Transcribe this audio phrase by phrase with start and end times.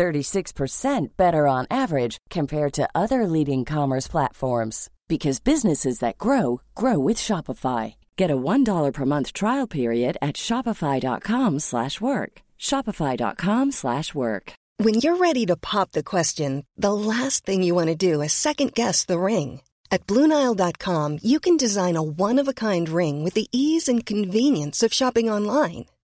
[0.00, 6.98] 36% better on average compared to other leading commerce platforms because businesses that grow grow
[6.98, 7.94] with Shopify.
[8.16, 12.32] Get a $1 per month trial period at shopify.com/work.
[12.68, 14.52] shopify.com/work.
[14.84, 18.32] When you're ready to pop the question, the last thing you want to do is
[18.32, 19.60] second guess the ring.
[19.90, 25.28] At Bluenile.com, you can design a one-of-a-kind ring with the ease and convenience of shopping
[25.36, 25.84] online.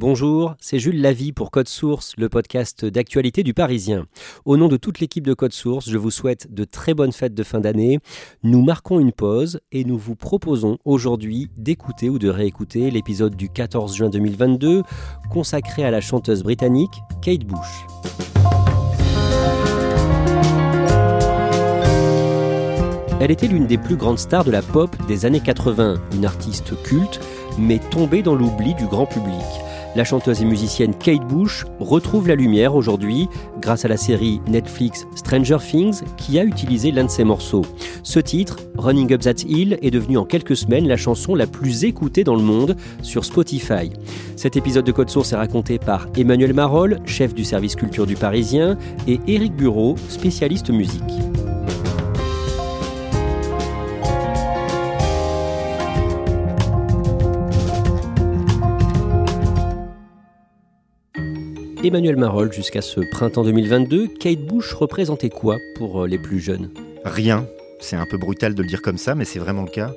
[0.00, 4.06] Bonjour, c'est Jules Lavie pour Code Source, le podcast d'actualité du Parisien.
[4.46, 7.34] Au nom de toute l'équipe de Code Source, je vous souhaite de très bonnes fêtes
[7.34, 7.98] de fin d'année.
[8.42, 13.50] Nous marquons une pause et nous vous proposons aujourd'hui d'écouter ou de réécouter l'épisode du
[13.50, 14.84] 14 juin 2022
[15.30, 17.84] consacré à la chanteuse britannique Kate Bush.
[23.20, 26.82] Elle était l'une des plus grandes stars de la pop des années 80, une artiste
[26.84, 27.20] culte,
[27.58, 29.44] mais tombée dans l'oubli du grand public.
[29.96, 33.28] La chanteuse et musicienne Kate Bush retrouve la lumière aujourd'hui
[33.60, 37.64] grâce à la série Netflix Stranger Things qui a utilisé l'un de ses morceaux.
[38.04, 41.84] Ce titre, Running Up That Hill, est devenu en quelques semaines la chanson la plus
[41.84, 43.90] écoutée dans le monde sur Spotify.
[44.36, 48.14] Cet épisode de Code Source est raconté par Emmanuel Marolles, chef du service culture du
[48.14, 51.02] Parisien, et Éric Bureau, spécialiste musique.
[61.82, 66.68] Emmanuel Marolles, jusqu'à ce printemps 2022, Kate Bush représentait quoi pour euh, les plus jeunes?
[67.06, 67.46] Rien.
[67.80, 69.90] C'est un peu brutal de le dire comme ça, mais c'est vraiment le cas.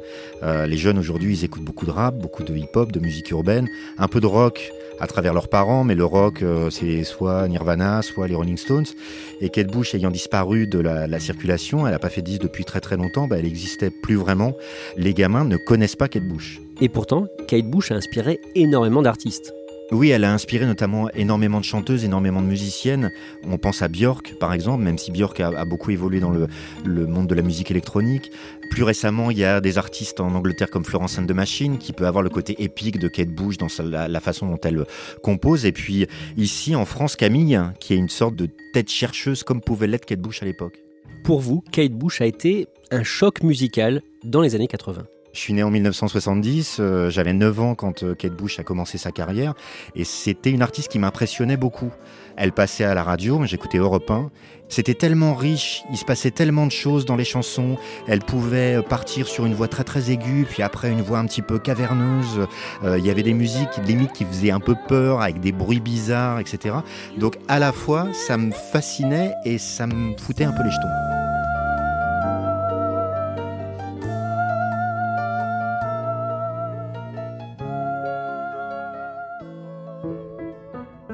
[0.44, 3.68] Euh, les jeunes aujourd'hui, ils écoutent beaucoup de rap, beaucoup de hip-hop, de musique urbaine,
[3.98, 8.02] un peu de rock à travers leurs parents, mais le rock, euh, c'est soit Nirvana,
[8.02, 8.86] soit les Rolling Stones.
[9.42, 12.80] Et Kate Bush ayant disparu de la, circulation, elle n'a pas fait 10 depuis très
[12.80, 14.54] très longtemps, bah, elle n'existait plus vraiment.
[14.96, 16.62] Les gamins ne connaissent pas Kate Bush.
[16.80, 19.54] Et pourtant, Kate Bush a inspiré énormément d'artistes.
[19.94, 23.12] Oui, elle a inspiré notamment énormément de chanteuses, énormément de musiciennes.
[23.48, 26.48] On pense à Björk, par exemple, même si Björk a, beaucoup évolué dans le,
[27.06, 28.32] monde de la musique électronique.
[28.72, 31.94] Plus récemment, il y a des artistes en Angleterre comme Florence and the Machine, qui
[31.94, 34.84] peut avoir le côté épique de Kate Bush dans la, façon dont elle
[35.22, 35.64] compose.
[35.68, 39.86] Et puis ici, en France, Camille, qui est une sorte de tête chercheuse comme pouvait
[39.86, 40.80] l'être Kate Bush à l'époque.
[41.24, 45.54] Pour vous, Kate Bush a été un choc musical dans les années 80 je suis
[45.54, 49.56] né en 1970, euh, j'avais 9 ans quand euh, Kate Bush a commencé sa carrière
[49.96, 51.92] et c'était une artiste qui m'impressionnait beaucoup.
[52.38, 54.30] Elle passait à la radio, j'écoutais Europe 1.
[54.70, 57.78] C'était tellement riche, il se passait tellement de choses dans les chansons.
[58.08, 61.26] Elle pouvait euh, partir sur une voix très très aiguë, puis après une voix un
[61.26, 62.48] petit peu caverneuse.
[62.84, 66.40] il y avait des musiques limite qui faisaient un peu peur, avec des bruits bizarres,
[66.40, 66.76] etc.
[67.18, 71.13] Donc à la fois, ça me fascinait et ça me foutait un peu les jetons.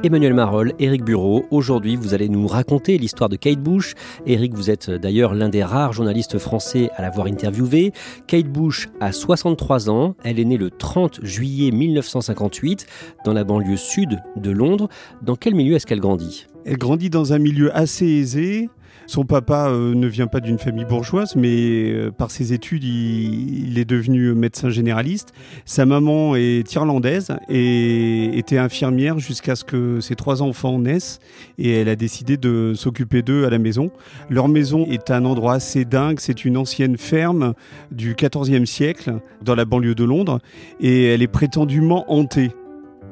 [0.02, 1.46] Emmanuel Marolles, Éric Bureau.
[1.52, 3.96] Aujourd'hui, vous allez nous raconter l'histoire de Kate Bush.
[4.26, 7.92] Éric, vous êtes d'ailleurs l'un des rares journalistes français à l'avoir interviewé.
[8.26, 10.16] Kate Bush a 63 ans.
[10.24, 12.88] Elle est née le 30 juillet 1958
[13.26, 14.88] dans la banlieue sud de Londres.
[15.22, 16.48] Dans quel milieu est-ce qu'elle grandit?
[16.66, 18.70] Elle grandit dans un milieu assez aisé,
[19.08, 23.78] son papa euh, ne vient pas d'une famille bourgeoise, mais euh, par ses études, il,
[23.78, 25.34] est devenu médecin généraliste.
[25.66, 31.20] Sa maman est irlandaise et était infirmière jusqu'à ce que ses trois enfants naissent.
[31.58, 33.92] Et elle a décidé de s'occuper d'eux à la maison.
[34.30, 36.20] Leur maison est un endroit assez dingue.
[36.20, 37.54] C'est une ancienne ferme
[37.92, 40.40] du XIVe siècle dans la banlieue de Londres.
[40.80, 42.52] Et elle est prétendument hantée.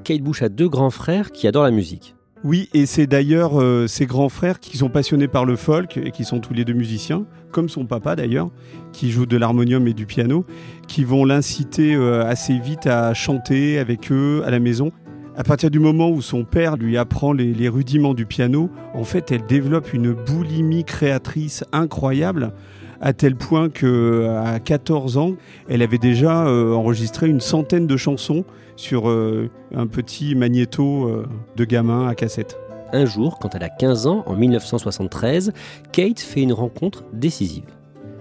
[0.03, 2.16] Kate Bush a deux grands frères qui adorent la musique.
[2.43, 6.11] Oui, et c'est d'ailleurs euh, ses grands frères qui sont passionnés par le folk et
[6.11, 8.51] qui sont tous les deux musiciens, comme son papa d'ailleurs,
[8.93, 10.45] qui joue de l'harmonium et du piano,
[10.87, 14.91] qui vont l'inciter euh, assez vite à chanter avec eux à la maison.
[15.35, 19.31] À partir du moment où son père lui apprend les, rudiments du piano, en fait,
[19.31, 22.53] elle développe une boulimie créatrice incroyable
[23.01, 25.33] à tel point que à 14 ans,
[25.69, 28.45] elle avait déjà euh, enregistré une centaine de chansons
[28.77, 31.27] sur euh, un petit magnéto euh,
[31.57, 32.57] de gamin à cassette.
[32.94, 35.51] Un jour, quand elle a 15 ans, en 1973,
[35.91, 37.65] Kate fait une rencontre décisive.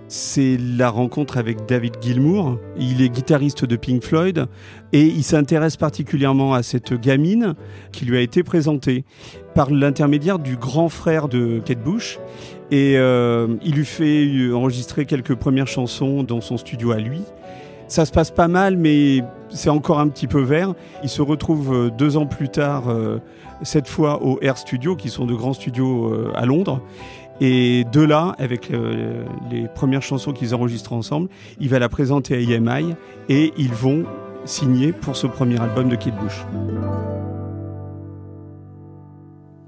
[0.08, 2.58] C'est la rencontre avec David Gilmour.
[2.78, 4.46] Il est guitariste de Pink Floyd
[4.92, 7.54] et il s'intéresse particulièrement à cette gamine
[7.90, 9.04] qui lui a été présentée
[9.54, 12.20] par l'intermédiaire du grand frère de Kate Bush.
[12.70, 17.22] Et euh, il lui fait enregistrer quelques premières chansons dans son studio à lui.
[17.88, 20.74] Ça se passe pas mal, mais c'est encore un petit peu vert.
[21.02, 23.20] Il se retrouve euh, deux ans plus tard, euh,
[23.62, 26.82] cette fois au Air Studio, qui sont de grands studios à Londres.
[27.40, 31.28] Et de là, avec euh, les premières chansons qu'ils enregistrent ensemble,
[31.60, 32.94] il va la présenter à EMI
[33.28, 34.04] et ils vont
[34.46, 36.46] signer pour ce premier album de Kate Bush.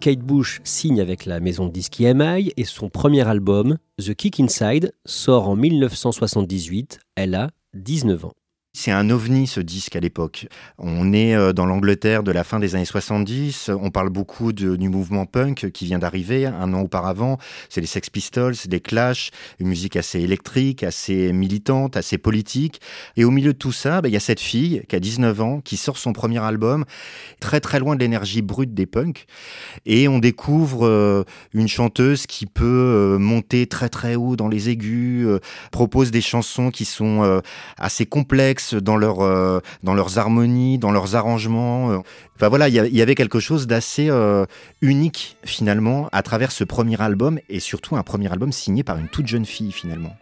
[0.00, 4.40] Kate Bush signe avec la maison de disques EMI et son premier album, The Kick
[4.40, 7.00] Inside, sort en 1978.
[7.16, 8.34] Elle a 19 ans.
[8.80, 10.46] C'est un ovni ce disque à l'époque.
[10.78, 13.70] On est euh, dans l'Angleterre de la fin des années 70.
[13.70, 17.38] On parle beaucoup du mouvement punk qui vient d'arriver un an auparavant.
[17.70, 22.80] C'est les Sex Pistols, les Clash, une musique assez électrique, assez militante, assez politique.
[23.16, 25.40] Et au milieu de tout ça, bah, il y a cette fille qui a 19
[25.40, 26.84] ans, qui sort son premier album,
[27.40, 29.26] très très loin de l'énergie brute des punks.
[29.86, 34.68] Et on découvre euh, une chanteuse qui peut euh, monter très très haut dans les
[34.68, 35.26] aigus,
[35.72, 37.42] propose des chansons qui sont
[37.76, 41.90] assez complexes dans, euh, dans leurs harmonies, dans leurs arrangements.
[41.90, 41.98] Euh.
[42.36, 44.46] Enfin voilà, il y, avait quelque chose d'assez euh,
[44.80, 49.08] unique finalement à travers ce premier album et surtout un premier album signé par une
[49.08, 50.14] toute jeune fille finalement.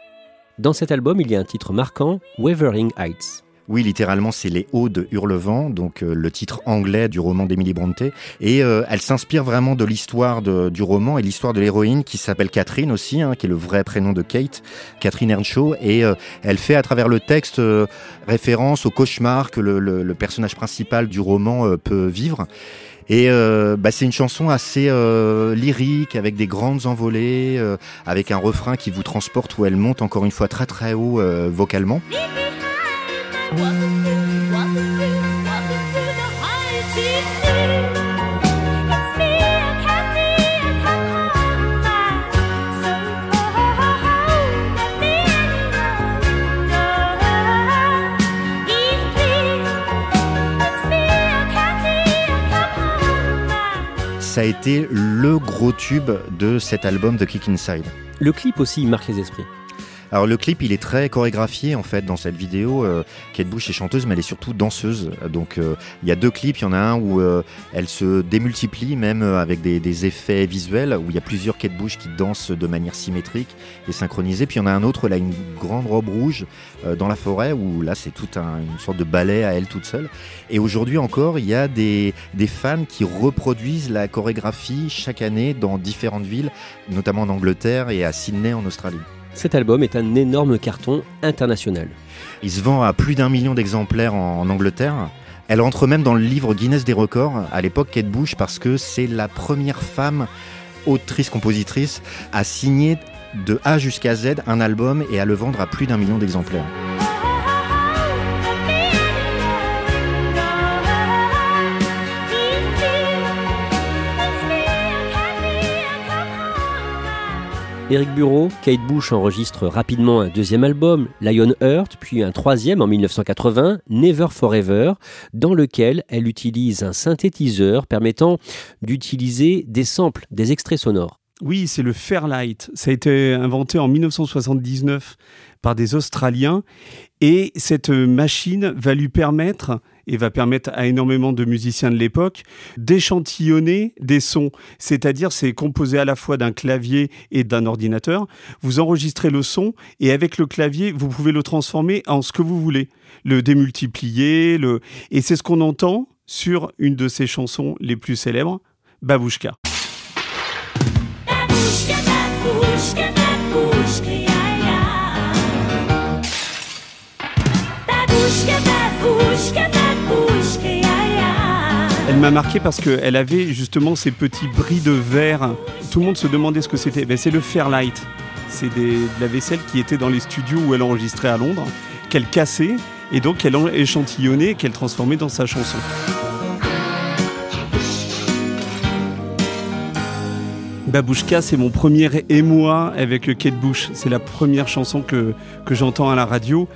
[0.58, 3.45] Dans cet album, il y a un titre marquant, Wavering Heights.
[3.68, 7.74] Oui, littéralement, c'est les Hauts de Hurlevent, donc euh, le titre anglais du roman d'Emily
[7.74, 8.02] Bronte.
[8.40, 12.48] Et euh, elle s'inspire vraiment de l'histoire du roman et l'histoire de l'héroïne qui s'appelle
[12.48, 14.62] Catherine aussi, hein, qui est le vrai prénom de Kate,
[15.00, 15.74] Catherine Earnshaw.
[15.80, 16.14] Et euh,
[16.44, 17.60] elle fait à travers le texte
[18.28, 22.46] référence au cauchemar que le, personnage principal du roman peut vivre.
[23.08, 24.90] Et bah, c'est une chanson assez
[25.54, 27.60] lyrique, avec des grandes envolées,
[28.06, 31.20] avec un refrain qui vous transporte où elle monte encore une fois très très haut
[31.50, 32.00] vocalement.
[54.36, 57.86] Ça a été le gros tube de cet album de Kick Inside.
[58.20, 59.46] Le clip aussi marque les esprits.
[60.12, 62.84] Alors le clip, il est très chorégraphié en fait dans cette vidéo.
[62.84, 65.10] Euh, Kate Bush est chanteuse, mais elle est surtout danseuse.
[65.28, 66.58] Donc euh, il y a deux clips.
[66.58, 67.42] Il y en a un où euh,
[67.72, 71.96] elle se démultiplie même avec des, effets visuels, où il y a plusieurs Kate Bush
[71.96, 73.48] qui dansent de manière symétrique
[73.88, 74.46] et synchronisée.
[74.46, 76.44] Puis il y en a un autre, elle a une grande robe rouge
[76.98, 80.10] dans la forêt, où là c'est tout une sorte de ballet à elle toute seule.
[80.50, 82.12] Et aujourd'hui encore, il y a des
[82.46, 86.50] fans qui reproduisent la chorégraphie chaque année dans différentes villes,
[86.90, 88.98] notamment en Angleterre et à Sydney en Australie.
[89.36, 91.88] Cet album est un énorme carton international.
[92.42, 95.10] Il se vend à plus d'un million d'exemplaires en, Angleterre.
[95.46, 98.78] Elle entre même dans le livre Guinness des records à l'époque Kate Bush parce que
[98.78, 100.26] c'est la première femme
[100.86, 102.00] autrice-compositrice
[102.32, 102.96] à signer
[103.46, 106.64] de A jusqu'à Z un album et à le vendre à plus d'un million d'exemplaires.
[117.88, 122.88] Eric Bureau, Kate Bush enregistre rapidement un deuxième album, Lion Heart, puis un troisième en
[122.88, 124.94] 1980, Never Forever,
[125.32, 128.38] dans lequel elle utilise un synthétiseur permettant
[128.82, 131.20] d'utiliser des samples, des extraits sonores.
[131.42, 132.70] Oui, c'est le Fairlight.
[132.74, 135.16] Ça a été inventé en 1979
[135.62, 136.64] par des Australiens
[137.20, 142.42] et cette machine va lui permettre et va permettre à énormément de musiciens de l'époque
[142.76, 144.50] d'échantillonner des sons.
[144.78, 148.26] C'est-à-dire, c'est composé à la fois d'un clavier et d'un ordinateur.
[148.62, 152.42] Vous enregistrez le son et avec le clavier, vous pouvez le transformer en ce que
[152.42, 152.88] vous voulez.
[153.24, 154.80] Le démultiplier, le...
[155.10, 158.60] et c'est ce qu'on entend sur une de ses chansons les plus célèbres,
[159.02, 159.52] Babushka.
[169.54, 169.75] Elle
[172.26, 175.50] m'a marqué parce qu'elle avait justement ces petits bris de verre.
[175.92, 177.04] Tout le monde se demandait ce que c'était.
[177.04, 178.04] Ben, c'est le Fairlight.
[178.48, 181.64] C'est de la vaisselle qui était dans les studios où elle enregistrait à Londres,
[182.10, 182.76] qu'elle cassait
[183.12, 185.78] et donc qu'elle échantillonnait et qu'elle transformait dans sa chanson.
[190.86, 193.90] Babouchka, c'est mon premier émoi avec Kate Bush.
[193.92, 195.34] C'est la première chanson que,
[195.68, 196.68] j'entends à la radio.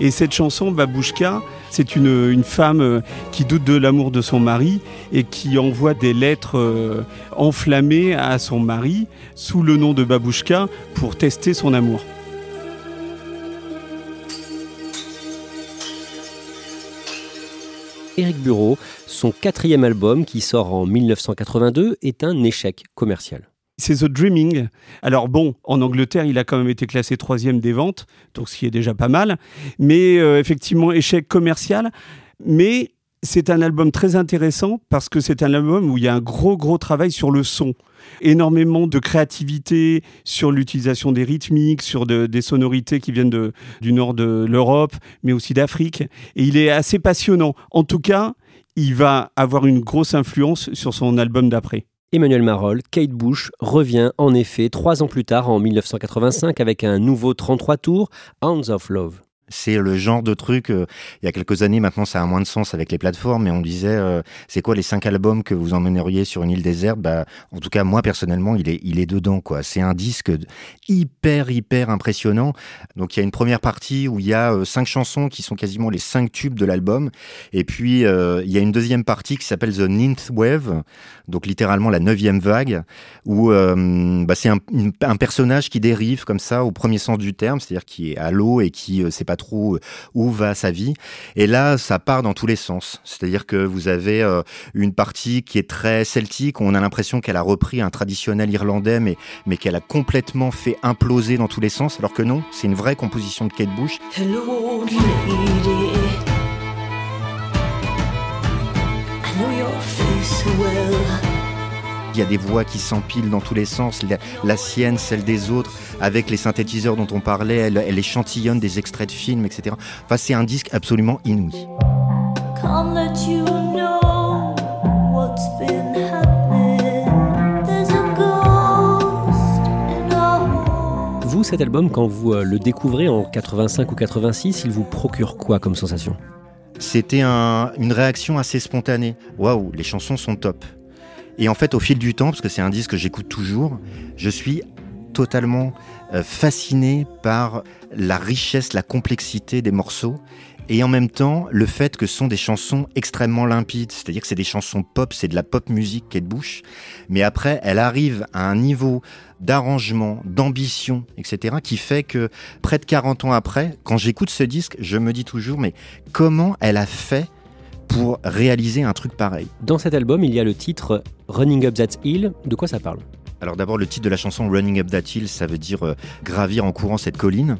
[0.00, 1.40] Et cette chanson, Babouchka,
[1.70, 3.00] c'est une, une, femme euh,
[3.32, 4.80] qui doute de l'amour de son mari
[5.12, 10.68] et qui envoie des lettres euh, enflammées à son mari sous le nom de Babouchka
[10.94, 12.04] pour tester son amour.
[18.18, 23.48] Éric Bureau, son quatrième album qui sort en 1982 est un échec commercial.
[23.76, 24.68] C'est The Dreaming.
[25.02, 28.56] Alors bon, en Angleterre, il a quand même été classé troisième des ventes, donc ce
[28.56, 29.36] qui est déjà pas mal.
[29.78, 31.90] Mais euh, effectivement, échec commercial.
[32.44, 32.92] Mais
[33.24, 36.20] c'est un album très intéressant parce que c'est un album où il y a un
[36.20, 37.74] gros gros travail sur le son.
[38.20, 43.50] Énormément de créativité sur l'utilisation des rythmiques, sur des sonorités qui viennent
[43.80, 46.02] du nord de l'Europe, mais aussi d'Afrique.
[46.36, 47.54] Et il est assez passionnant.
[47.70, 48.34] En tout cas,
[48.76, 51.86] il va avoir une grosse influence sur son album d'après.
[52.14, 57.00] Emmanuel Marolles, Kate Bush revient en effet trois ans plus tard, en 1985, avec un
[57.00, 58.08] nouveau 33 tours,
[58.40, 59.20] Hands of Love.
[59.48, 60.86] C'est le genre de truc, euh,
[61.22, 63.50] il y a quelques années maintenant ça a moins de sens avec les plateformes, mais
[63.50, 66.98] on disait euh, c'est quoi les cinq albums que vous emmèneriez sur une île déserte?
[66.98, 69.42] Bah, En tout cas moi personnellement il est, il est dedans.
[69.62, 70.32] C'est un disque
[70.88, 72.54] hyper hyper impressionnant.
[72.96, 75.42] Donc il y a une première partie où il y a euh, cinq chansons qui
[75.42, 77.10] sont quasiment les cinq tubes de l'album.
[77.52, 80.82] Et puis il y a une deuxième partie qui s'appelle The Ninth Wave,
[81.28, 82.82] donc littéralement la neuvième vague,
[83.26, 84.58] où bah, c'est un,
[85.02, 88.30] un, personnage qui dérive comme ça au premier sens du terme, c'est-à-dire qui est à
[88.30, 89.80] l'eau et qui c'est pas trop euh,
[90.14, 90.94] où va sa vie.
[91.36, 93.00] Et là, ça part dans tous les sens.
[93.04, 94.42] C'est-à-dire que vous avez euh,
[94.74, 99.00] une partie qui est très celtique, on a l'impression qu'elle a repris un traditionnel irlandais,
[99.00, 102.66] mais, mais qu'elle a complètement fait imploser dans tous les sens, alors que non, c'est
[102.66, 103.98] une vraie composition de Kate Bush.
[104.16, 104.84] Hello.
[112.14, 114.04] Il y a des voix qui s'empilent dans tous les sens,
[114.44, 118.78] la, sienne, celle des autres, avec les synthétiseurs dont on parlait, elle, elle échantillonne des
[118.78, 119.74] extraits de films, etc.
[120.04, 121.66] Enfin, c'est un disque absolument inouï.
[131.26, 135.36] Vous, cet album, quand vous euh, le découvrez en 85 ou 86, il vous procure
[135.36, 136.16] quoi comme sensation?
[136.78, 139.16] C'était une réaction assez spontanée.
[139.36, 140.64] Waouh, les chansons sont top.
[141.38, 143.78] Et en fait, au fil du temps, parce que c'est un disque que j'écoute toujours,
[144.16, 144.62] je suis
[145.12, 145.72] totalement
[146.12, 147.62] euh, fasciné par
[147.96, 150.16] la richesse, la complexité des morceaux
[150.68, 154.28] et en même temps le fait que ce sont des chansons extrêmement limpides, c'est-à-dire que
[154.28, 156.62] c'est des chansons pop, c'est de la pop musique qu'elle bouche,
[157.08, 159.02] mais après elle arrive à un niveau
[159.40, 162.30] d'arrangement, d'ambition, etc., qui fait que
[162.62, 165.74] près de 40 ans après, quand j'écoute ce disque, je me dis toujours, mais
[166.12, 167.28] comment elle a fait
[167.86, 169.46] pour réaliser un truc pareil.
[169.62, 172.32] Dans cet album, il y a le titre Running Up That Hill.
[172.46, 172.98] De quoi ça parle
[173.40, 175.94] Alors d'abord, le titre de la chanson Running Up That Hill, ça veut dire euh,
[176.22, 177.58] gravir en courant cette colline.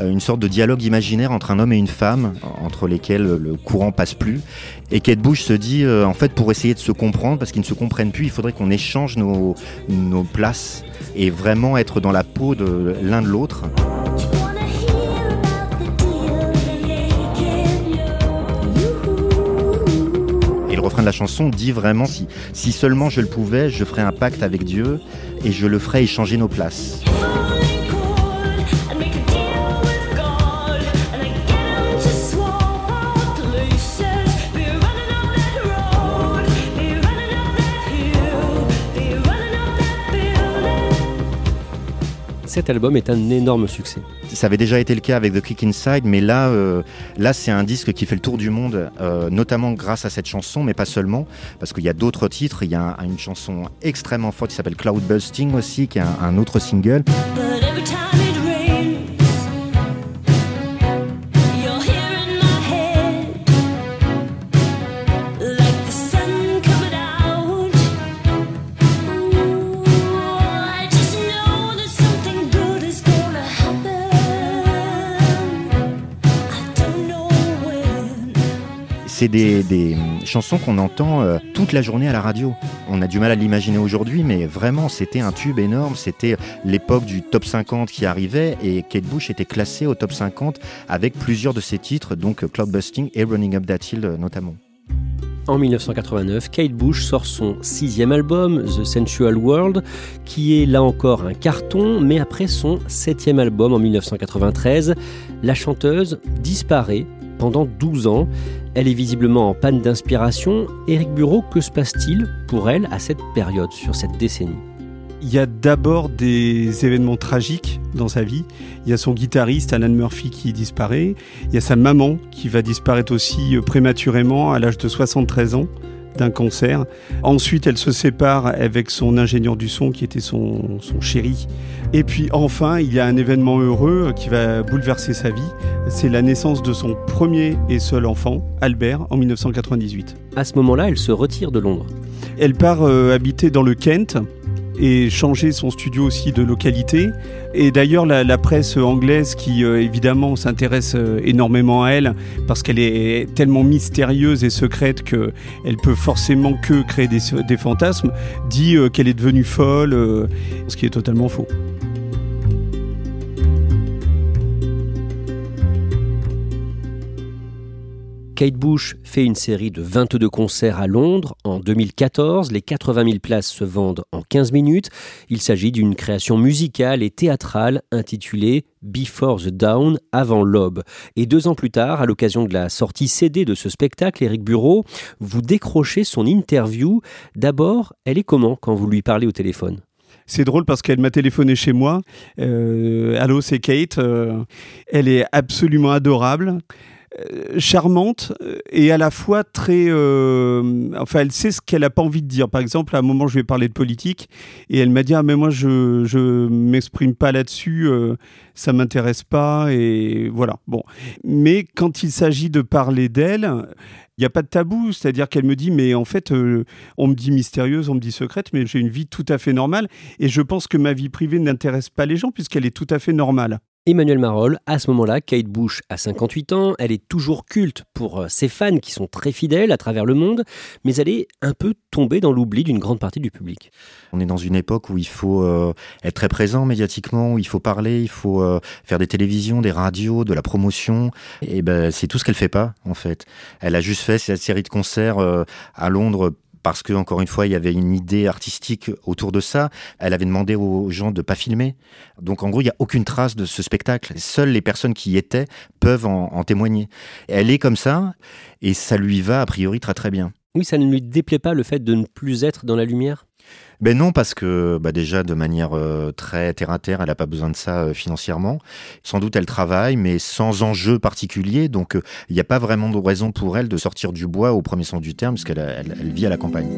[0.00, 3.54] Euh, une sorte de dialogue imaginaire entre un homme et une femme, entre lesquels le
[3.56, 4.40] courant passe plus.
[4.90, 7.60] Et Kate Bush se dit, euh, en fait, pour essayer de se comprendre, parce qu'ils
[7.60, 9.54] ne se comprennent plus, il faudrait qu'on échange nos,
[9.88, 13.64] nos places et vraiment être dans la peau de l'un de l'autre.
[21.00, 24.42] De la chanson dit vraiment si, si seulement je le pouvais, je ferais un pacte
[24.42, 25.00] avec Dieu
[25.44, 27.02] et je le ferais échanger nos places.
[42.52, 44.02] Cet album est un énorme succès.
[44.30, 46.82] Ça avait déjà été le cas avec The Kick Inside, mais là, euh,
[47.16, 50.26] là c'est un disque qui fait le tour du monde, euh, notamment grâce à cette
[50.26, 51.26] chanson, mais pas seulement,
[51.58, 52.62] parce qu'il y a d'autres titres.
[52.62, 56.36] Il y a une chanson extrêmement forte qui s'appelle Cloud Busting aussi, qui est un,
[56.36, 57.04] autre single.
[79.22, 82.54] C'est des, chansons qu'on entend euh, toute la journée à la radio.
[82.88, 85.94] On a du mal à l'imaginer aujourd'hui, mais vraiment, c'était un tube énorme.
[85.94, 90.58] C'était l'époque du top 50 qui arrivait et Kate Bush était classée au top 50
[90.88, 94.56] avec plusieurs de ses titres, donc Cloudbusting et Running Up That Hill euh, notamment.
[95.46, 99.84] En 1989, Kate Bush sort son sixième album, The Sensual World,
[100.24, 104.96] qui est là encore un carton, mais après son septième album en 1993,
[105.44, 107.06] la chanteuse disparaît
[107.38, 108.28] pendant 12 ans.
[108.74, 110.66] Elle est visiblement en panne d'inspiration.
[110.88, 114.56] Éric Bureau, que se passe-t-il pour elle à cette période, sur cette décennie?
[115.20, 118.44] Il y a d'abord des événements tragiques dans sa vie.
[118.86, 121.14] Il y a son guitariste Alan Murphy qui disparaît.
[121.48, 125.54] Il y a sa maman qui va disparaître aussi euh, prématurément à l'âge de 73
[125.54, 125.66] ans
[126.16, 126.84] d'un cancer.
[127.22, 131.46] Ensuite, elle se sépare avec son ingénieur du son qui était son, son chéri.
[131.92, 135.40] Et puis enfin, il y a un événement heureux qui va bouleverser sa vie.
[135.88, 140.16] C'est la naissance de son premier et seul enfant, Albert, en 1998.
[140.36, 141.86] À ce moment-là, elle se retire de Londres.
[142.38, 144.16] Elle part euh, habiter dans le Kent
[144.82, 147.10] et changer son studio aussi de localité.
[147.54, 152.14] Et d'ailleurs, la, presse anglaise, qui euh, évidemment s'intéresse euh, énormément à elle,
[152.48, 158.10] parce qu'elle est tellement mystérieuse et secrète qu'elle peut forcément que créer des, fantasmes,
[158.50, 160.28] dit euh, qu'elle est devenue folle,
[160.66, 161.46] ce qui est totalement faux.
[168.42, 172.50] Kate Bush fait une série de 22 concerts à Londres en 2014.
[172.50, 174.88] Les 80 000 places se vendent en 15 minutes.
[175.28, 180.82] Il s'agit d'une création musicale et théâtrale intitulée Before the Dawn, avant l'aube.
[181.14, 184.42] Et deux ans plus tard, à l'occasion de la sortie CD de ce spectacle, Eric
[184.42, 184.84] Bureau,
[185.20, 187.00] vous décrochez son interview.
[187.36, 189.78] D'abord, elle est comment quand vous lui parlez au téléphone?
[190.26, 192.00] C'est drôle parce qu'elle m'a téléphoné chez moi.
[192.40, 193.98] Euh, allô, c'est Kate.
[193.98, 194.42] Euh,
[194.88, 196.58] elle est absolument adorable.
[197.20, 199.86] Euh, charmante euh, et à la fois très.
[199.88, 202.48] Euh, enfin, elle sait ce qu'elle n'a pas envie de dire.
[202.48, 204.30] Par exemple, à un moment, je ai parlé de politique
[204.70, 207.90] et elle m'a dit Ah, mais moi, je ne m'exprime pas là-dessus,
[208.54, 209.72] ça m'intéresse pas.
[209.72, 210.56] Et voilà.
[210.66, 210.82] Bon.
[211.24, 213.50] Mais quand il s'agit de parler d'elle,
[214.16, 216.32] il n'y a pas de tabou, c'est-à-dire qu'elle me dit, mais en fait,
[216.96, 219.52] on me dit mystérieuse, on me dit secrète, mais j'ai une vie tout à fait
[219.52, 219.88] normale,
[220.18, 222.98] et je pense que ma vie privée n'intéresse pas les gens, puisqu'elle est tout à
[222.98, 223.60] fait normale.
[223.84, 228.20] Emmanuel Marolles, à ce moment-là, Kate Bush a 58 ans, elle est toujours culte pour
[228.20, 230.44] euh, ses fans qui sont très fidèles à travers le monde,
[230.84, 233.72] mais elle est un peu tombée dans l'oubli d'une grande partie du public.
[234.12, 235.74] On est dans une époque où il faut euh,
[236.04, 239.72] être très présent médiatiquement, où il faut parler, il faut euh, faire des télévisions, des
[239.72, 241.10] radios, de la promotion,
[241.44, 243.26] et ben c'est tout ce qu'elle fait pas en fait.
[243.58, 245.16] Elle a juste fait cette série de concerts
[245.74, 249.40] à Londres parce que encore une fois, il y avait une idée artistique autour de
[249.40, 249.70] ça.
[249.98, 251.76] Elle avait demandé aux gens de pas filmer.
[252.20, 254.14] Donc en gros, il n'y a aucune trace de ce spectacle.
[254.16, 255.46] Seules les personnes qui y étaient
[255.80, 256.88] peuvent en, en témoigner.
[257.28, 258.14] Elle est comme ça
[258.60, 260.32] et ça lui va a priori très très bien.
[260.54, 263.26] Oui, ça ne lui déplaît pas le fait de ne plus être dans la lumière?
[263.82, 267.16] Ben non, parce que bah déjà de manière euh, très terre à terre, elle n'a
[267.16, 268.58] pas besoin de ça euh, financièrement.
[269.02, 272.90] Sans doute elle travaille, mais sans enjeu particulier, donc euh, il n'y a pas vraiment
[272.90, 275.58] de raison pour elle de sortir du bois au premier sens du terme, parce qu'elle
[275.58, 276.68] elle, vit à la campagne.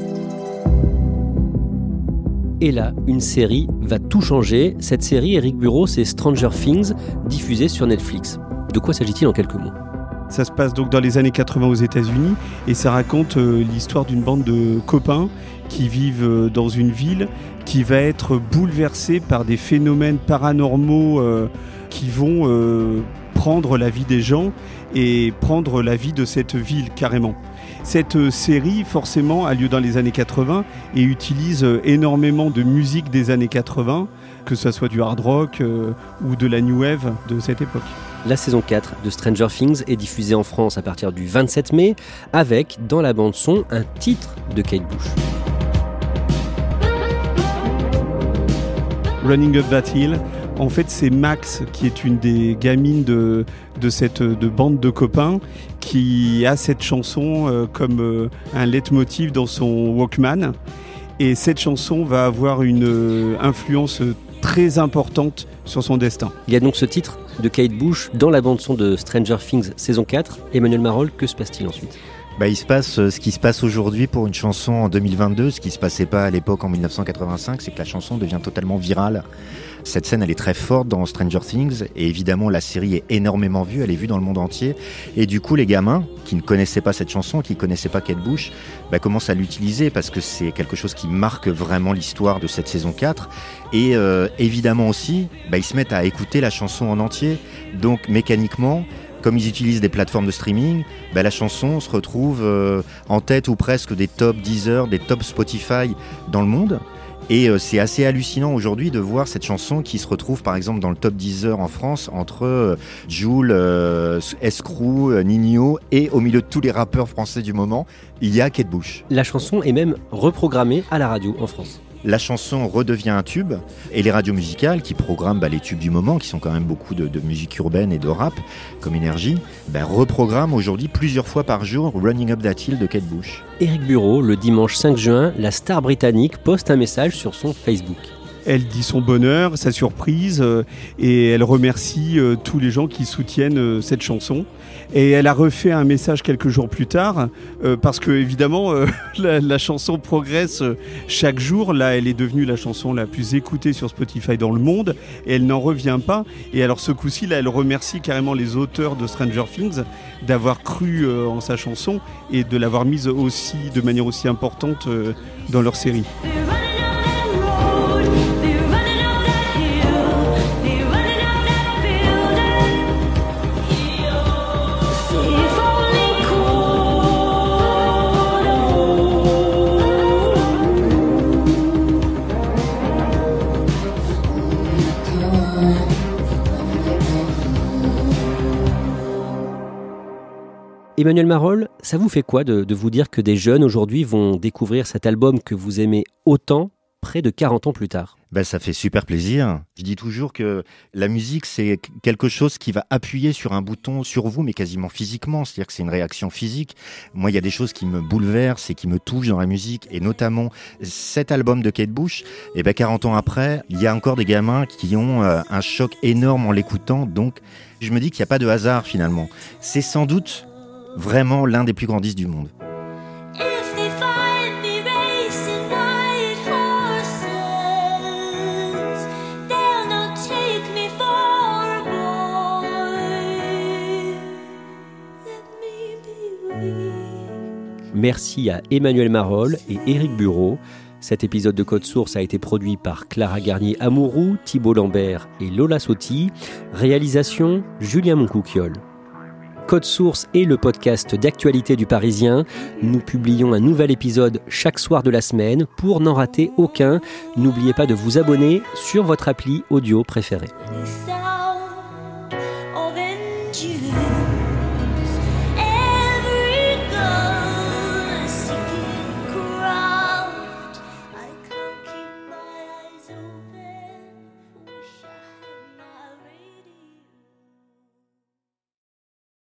[2.63, 4.75] Et là, une série va tout changer.
[4.79, 6.95] Cette série, Eric Bureau, c'est Stranger Things,
[7.27, 8.39] diffusée sur Netflix.
[8.73, 9.73] De quoi s'agit-il en quelques mots?
[10.31, 12.35] Ça se passe donc dans les années 80 aux États-Unis
[12.67, 15.29] et ça raconte l'histoire d'une bande de copains
[15.69, 17.29] qui vivent euh, dans une ville
[17.65, 21.49] qui va être bouleversée par des phénomènes paranormaux euh,
[21.91, 23.01] qui vont euh,
[23.35, 24.53] prendre la vie des gens
[24.95, 27.35] et prendre la vie de cette ville carrément.
[27.83, 33.31] Cette série, forcément, a lieu dans les années 80 et utilise énormément de musique des
[33.31, 34.09] années 80,
[34.45, 35.63] que ce soit du hard rock
[36.25, 37.83] ou de la new wave de cette époque.
[38.27, 41.95] La saison 4 de Stranger Things est diffusée en France à partir du 27 mai,
[42.33, 45.54] avec, dans la bande-son, un titre de Kate Bush.
[49.25, 50.21] Running Up That Hill.
[50.59, 53.45] En fait, c'est Max qui est une des gamines de,
[53.89, 55.41] cette de bande de copains
[55.81, 60.53] qui a cette chanson euh, comme euh, un leitmotiv dans son Walkman.
[61.19, 64.03] Et cette chanson va avoir une euh, influence
[64.41, 66.31] très importante sur son destin.
[66.49, 67.19] Il y a donc ce titre?
[67.41, 70.39] De Kate Bush dans la bande-son de Stranger Things saison 4.
[70.53, 71.99] Emmanuel Marol, que se passe-t-il ensuite?
[72.39, 75.53] Bah, il se passe euh, ce qui se passe aujourd'hui pour une chanson en 2022,
[75.53, 78.77] ce qui se passait pas à l'époque en 1985, c'est que la chanson devient totalement
[78.77, 79.23] virale.
[79.85, 83.63] Cette scène, elle est très forte dans Stranger Things, et évidemment, la série est énormément
[83.63, 84.75] vue, elle est vue dans le monde entier.
[85.17, 88.01] Et du coup, les gamins, qui ne connaissaient pas cette chanson, qui ne connaissaient pas
[88.01, 88.51] Kate Bush,
[88.91, 92.67] bah, commencent à l'utiliser parce que c'est quelque chose qui marque vraiment l'histoire de cette
[92.67, 93.29] saison 4.
[93.73, 97.24] Et euh, évidemment aussi, bah, ils se mettent à écouter la chanson en entier.
[97.81, 98.85] Donc, mécaniquement,
[99.23, 100.85] comme ils utilisent des plateformes de streaming,
[101.15, 105.23] bah, la chanson se retrouve euh, en tête ou presque des top Deezer, des top
[105.23, 105.95] Spotify
[106.31, 106.81] dans le monde.
[107.31, 110.81] Et euh, c'est assez hallucinant aujourd'hui de voir cette chanson qui se retrouve par exemple
[110.81, 112.77] dans le top Deezer en France entre euh,
[113.09, 117.87] Joule, euh, Escrew, Nino et au milieu de tous les rappeurs français du moment,
[118.21, 119.05] il y a Kate Bush.
[119.09, 123.55] La chanson est même reprogrammée à la radio en France la chanson redevient un tube
[123.93, 126.65] et les radios musicales qui programment bah, les tubes du moment, qui sont quand même
[126.65, 128.35] beaucoup de, musique urbaine et de rap
[128.81, 129.39] comme énergie,
[129.69, 133.43] bah, reprogramment aujourd'hui plusieurs fois par jour Running Up That Hill de Kate Bush.
[133.61, 137.97] Eric Bureau, le dimanche 5 juin, la star britannique poste un message sur son Facebook.
[138.47, 140.65] Elle dit son bonheur, sa surprise, euh,
[140.99, 144.45] et elle remercie euh, tous les gens qui soutiennent euh, cette chanson.
[144.93, 147.29] Et elle a refait un message quelques jours plus tard,
[147.81, 148.73] parce que évidemment,
[149.19, 150.63] la, la, chanson progresse
[151.09, 151.73] chaque jour.
[151.73, 154.95] Là, elle est devenue la chanson la plus écoutée sur Spotify dans le monde,
[155.27, 156.25] et elle n'en revient pas.
[156.53, 159.83] Et alors ce coup-ci, là, elle remercie carrément les auteurs de Stranger Things
[160.27, 162.01] d'avoir cru en sa chanson
[162.33, 164.89] et de l'avoir mise aussi de manière aussi importante
[165.51, 166.05] dans leur série.
[191.05, 194.87] Emmanuel Marolles, ça vous fait quoi de, vous dire que des jeunes aujourd'hui vont découvrir
[194.87, 196.71] cet album que vous aimez autant
[197.03, 198.17] près de 40 ans plus tard?
[198.33, 199.61] Ben, ça fait super plaisir.
[199.77, 200.65] Je dis toujours que
[200.95, 204.89] la musique, c'est quelque chose qui va appuyer sur un bouton sur vous, mais quasiment
[204.89, 205.45] physiquement.
[205.45, 206.75] C'est-à-dire que c'est une réaction physique.
[207.13, 209.47] Moi, il y a des choses qui me bouleversent et qui me touchent dans la
[209.47, 210.49] musique, et notamment
[210.81, 212.25] cet album de Kate Bush.
[212.55, 215.61] Et ben, 40 ans après, il y a encore des gamins qui ont euh, un
[215.61, 217.05] choc énorme en l'écoutant.
[217.05, 217.41] Donc,
[217.83, 219.29] je me dis qu'il n'y a pas de hasard finalement.
[219.61, 220.47] C'est sans doute
[220.97, 222.49] vraiment l'un des plus grands disques du monde.
[237.97, 240.59] Merci à Emmanuel Marolles et Éric Bureau.
[241.01, 245.79] Cet épisode de Code Source a été produit par Clara Garnier-Amouroux, Thibault Lambert et Lola
[245.79, 246.31] Sotti.
[246.75, 248.75] Réalisation Julien Moncouquiole.
[249.67, 252.45] Code Source est le podcast d'actualité du Parisien.
[252.83, 255.67] Nous publions un nouvel épisode chaque soir de la semaine.
[255.77, 257.01] Pour n'en rater aucun,
[257.37, 260.51] n'oubliez pas de vous abonner sur votre appli audio préférée.